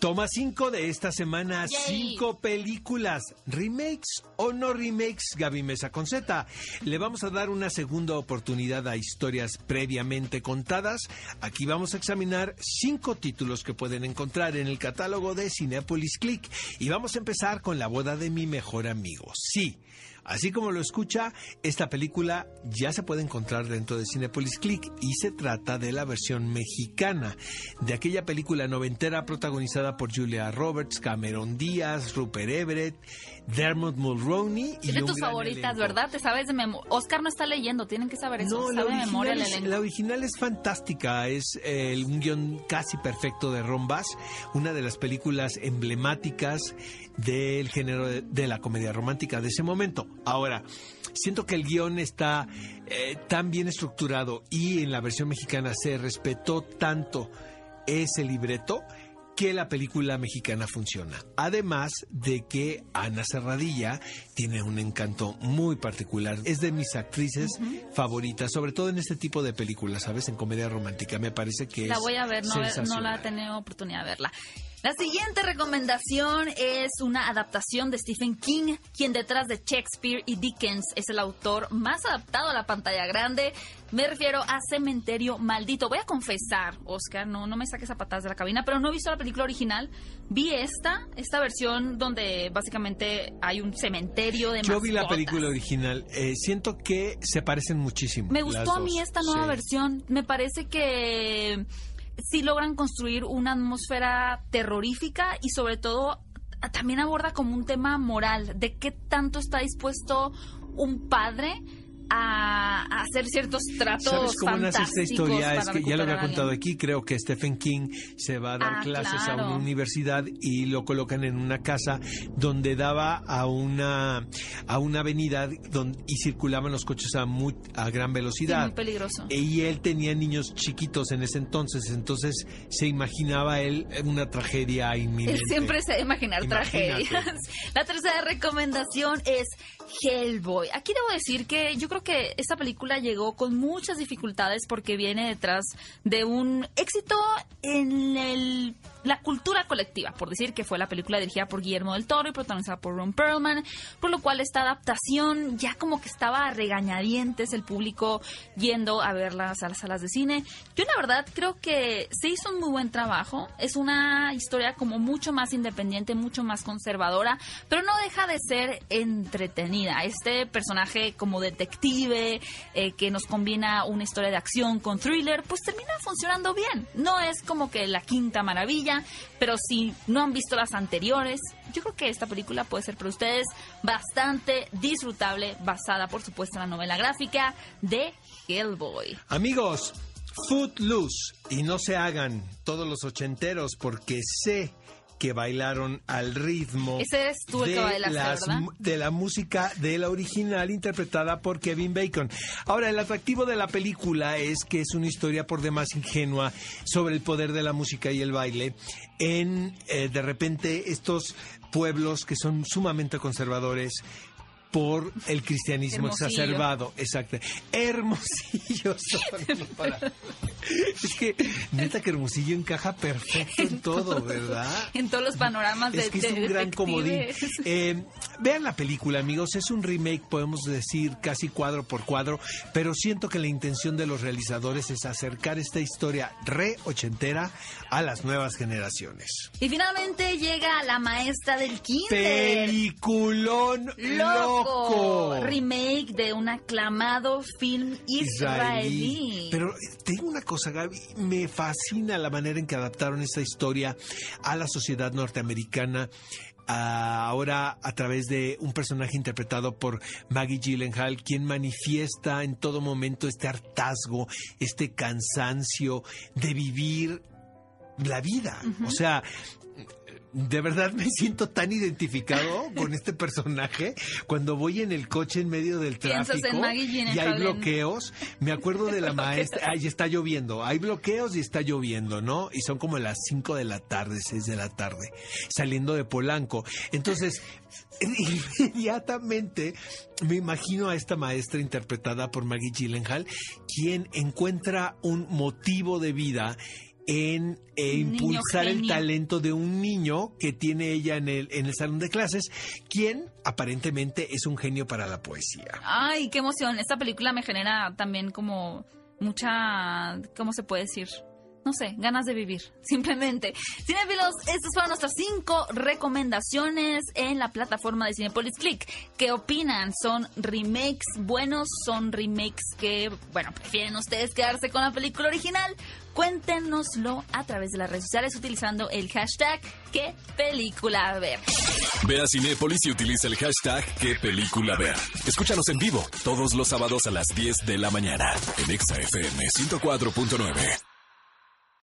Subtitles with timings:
[0.00, 2.12] Toma 5 de esta semana, Yay.
[2.12, 6.46] cinco películas, remakes o no remakes, Gaby Mesa con Z.
[6.84, 11.02] Le vamos a dar una segunda oportunidad a historias previamente contadas.
[11.42, 16.48] Aquí vamos a examinar cinco títulos que pueden encontrar en el catálogo de Cinepolis Click.
[16.78, 19.30] Y vamos a empezar con La boda de mi mejor amigo.
[19.34, 19.76] Sí.
[20.24, 25.14] Así como lo escucha, esta película ya se puede encontrar dentro de Cinepolis Click y
[25.14, 27.36] se trata de la versión mexicana
[27.80, 32.96] de aquella película noventera protagonizada por Julia Roberts, Cameron Díaz, Rupert Everett,
[33.46, 35.80] Dermot Mulroney y un tus gran favoritas, elenco.
[35.80, 36.10] ¿verdad?
[36.10, 36.90] Te sabes de memoria.
[36.90, 38.60] Oscar no está leyendo, tienen que saber eso.
[38.60, 39.70] No, la sabe de memoria original, es, elenco.
[39.70, 44.06] la original es fantástica, es eh, un guion casi perfecto de Ron Bass,
[44.54, 46.60] una de las películas emblemáticas
[47.16, 50.06] del género de, de la comedia romántica de ese momento.
[50.24, 50.62] Ahora,
[51.14, 52.46] siento que el guion está
[52.86, 57.30] eh, tan bien estructurado y en la versión mexicana se respetó tanto
[57.86, 58.82] ese libreto
[59.40, 61.16] que la película mexicana funciona.
[61.34, 63.98] Además de que Ana Serradilla
[64.34, 66.36] tiene un encanto muy particular.
[66.44, 67.48] Es de mis actrices
[67.94, 70.28] favoritas, sobre todo en este tipo de películas, ¿sabes?
[70.28, 71.18] En comedia romántica.
[71.18, 74.10] Me parece que La es voy a ver, no, no la he tenido oportunidad de
[74.10, 74.30] verla.
[74.82, 80.86] La siguiente recomendación es una adaptación de Stephen King, quien detrás de Shakespeare y Dickens
[80.96, 83.52] es el autor más adaptado a la pantalla grande.
[83.92, 85.90] Me refiero a Cementerio Maldito.
[85.90, 88.88] Voy a confesar, Oscar, no, no me saques a patadas de la cabina, pero no
[88.88, 89.90] he visto la película original.
[90.30, 96.06] Vi esta, esta versión donde básicamente hay un cementerio de Yo vi la película original.
[96.14, 98.30] Eh, siento que se parecen muchísimo.
[98.32, 99.48] Me gustó a mí esta nueva Sí.
[99.48, 100.04] versión.
[100.08, 101.66] Me parece que
[102.24, 106.20] sí logran construir una atmósfera terrorífica y sobre todo
[106.72, 110.32] también aborda como un tema moral de qué tanto está dispuesto
[110.74, 111.54] un padre
[112.10, 115.54] a, a hacer ciertos tratos ¿Sabes cómo nace esta historia?
[115.54, 116.76] Es que ya lo había contado aquí.
[116.76, 120.84] Creo que Stephen King se va a dar Ah, clases a una universidad y lo
[120.84, 122.00] colocan en una casa
[122.36, 124.26] donde daba a una
[124.66, 128.66] a una avenida donde, y circulaban los coches a, muy, a gran Sí, velocidad.
[128.66, 129.26] muy peligroso.
[129.28, 135.40] y él tenía niños chiquitos en ese entonces, entonces se imaginaba él una tragedia inminente.
[135.40, 136.70] Él siempre se imaginar Imagínate.
[136.70, 137.24] tragedias.
[137.74, 139.46] La tercera recomendación es
[140.02, 140.68] Hellboy.
[140.72, 145.28] Aquí debo decir que yo creo que esta película llegó con muchas dificultades porque viene
[145.28, 145.64] detrás
[146.04, 147.16] de un éxito
[147.62, 148.74] en el-
[149.04, 152.32] la cultura colectiva, por decir que fue la película dirigida por Guillermo del Toro y
[152.32, 153.64] protagonizada por Ron Perlman,
[154.00, 158.20] por lo cual esta adaptación ya como que estaba a regañadientes el público
[158.56, 160.44] yendo a verlas a las salas de cine.
[160.76, 164.98] Yo la verdad creo que se hizo un muy buen trabajo, es una historia como
[164.98, 167.38] mucho más independiente, mucho más conservadora,
[167.68, 170.02] pero no deja de ser entretenida.
[170.04, 172.40] Este personaje como detective
[172.74, 176.86] eh, que nos combina una historia de acción con thriller, pues termina funcionando bien.
[176.94, 178.89] No es como que la quinta maravilla,
[179.38, 181.40] pero si no han visto las anteriores,
[181.72, 183.46] yo creo que esta película puede ser para ustedes
[183.82, 188.12] bastante disfrutable, basada por supuesto en la novela gráfica de
[188.48, 189.16] Hellboy.
[189.28, 189.92] Amigos,
[190.48, 191.34] Footloose.
[191.50, 194.72] Y no se hagan todos los ochenteros porque sé
[195.20, 197.80] que bailaron al ritmo Ese eres tú el que
[198.78, 202.30] de la música de la original interpretada por Kevin Bacon.
[202.64, 206.54] Ahora, el atractivo de la película es que es una historia por demás ingenua
[206.84, 208.74] sobre el poder de la música y el baile
[209.18, 211.34] en, eh, de repente, estos
[211.70, 213.92] pueblos que son sumamente conservadores
[214.70, 216.28] por el cristianismo Hermosillo.
[216.28, 216.92] exacerbado.
[216.96, 217.38] Exacto.
[217.72, 218.96] Hermosillo.
[221.02, 221.34] Es que,
[221.72, 224.90] neta que Hermosillo encaja perfecto en todo, ¿verdad?
[224.94, 227.26] En todos los panoramas de Es que es de un gran comodín.
[227.64, 228.04] Eh,
[228.40, 229.54] vean la película, amigos.
[229.54, 232.38] Es un remake, podemos decir, casi cuadro por cuadro,
[232.72, 237.50] pero siento que la intención de los realizadores es acercar esta historia re ochentera
[237.90, 239.50] a las nuevas generaciones.
[239.60, 242.66] Y finalmente llega la maestra del kinder.
[242.66, 245.34] Peliculón Loco.
[245.34, 245.46] loco.
[245.46, 249.48] Remake de un aclamado film israelí.
[249.50, 253.40] Pero eh, te digo una cosa, Gaby, me fascina la manera en que adaptaron esta
[253.40, 253.96] historia
[254.42, 256.10] a la sociedad norteamericana.
[256.66, 262.82] ah, Ahora a través de un personaje interpretado por Maggie Gyllenhaal, quien manifiesta en todo
[262.82, 264.28] momento este hartazgo,
[264.58, 266.04] este cansancio
[266.34, 267.22] de vivir
[268.04, 268.60] la vida.
[268.86, 269.22] O sea,
[270.32, 273.94] de verdad me siento tan identificado con este personaje
[274.26, 278.12] cuando voy en el coche en medio del en tráfico y hay bloqueos.
[278.38, 282.50] Me acuerdo de la maestra, ay, está lloviendo, hay bloqueos y está lloviendo, ¿no?
[282.52, 285.10] Y son como las 5 de la tarde, 6 de la tarde,
[285.48, 286.64] saliendo de Polanco.
[286.92, 287.42] Entonces,
[288.58, 289.74] inmediatamente
[290.26, 293.26] me imagino a esta maestra interpretada por Maggie Gyllenhaal,
[293.66, 296.56] quien encuentra un motivo de vida
[297.10, 301.66] en eh, niño impulsar el talento de un niño que tiene ella en el, en
[301.66, 302.44] el salón de clases,
[302.88, 305.80] quien aparentemente es un genio para la poesía.
[305.82, 306.78] Ay, qué emoción.
[306.78, 308.84] Esta película me genera también como
[309.18, 311.08] mucha, ¿cómo se puede decir?
[311.64, 313.52] No sé, ganas de vivir, simplemente.
[313.84, 318.88] Cinefilos, estas fueron nuestras cinco recomendaciones en la plataforma de Cinepolis Click.
[319.16, 319.92] ¿Qué opinan?
[320.00, 321.68] ¿Son remakes buenos?
[321.84, 325.74] ¿Son remakes que, bueno, prefieren ustedes quedarse con la película original?
[326.14, 329.60] Cuéntenoslo a través de las redes sociales utilizando el hashtag
[329.92, 331.38] ¿Qué película ver?
[332.06, 334.96] Ve a Cinépolis y utiliza el hashtag qué película ver.
[335.26, 339.46] Escúchanos en vivo todos los sábados a las 10 de la mañana en Exa FM
[339.48, 340.89] 104.9.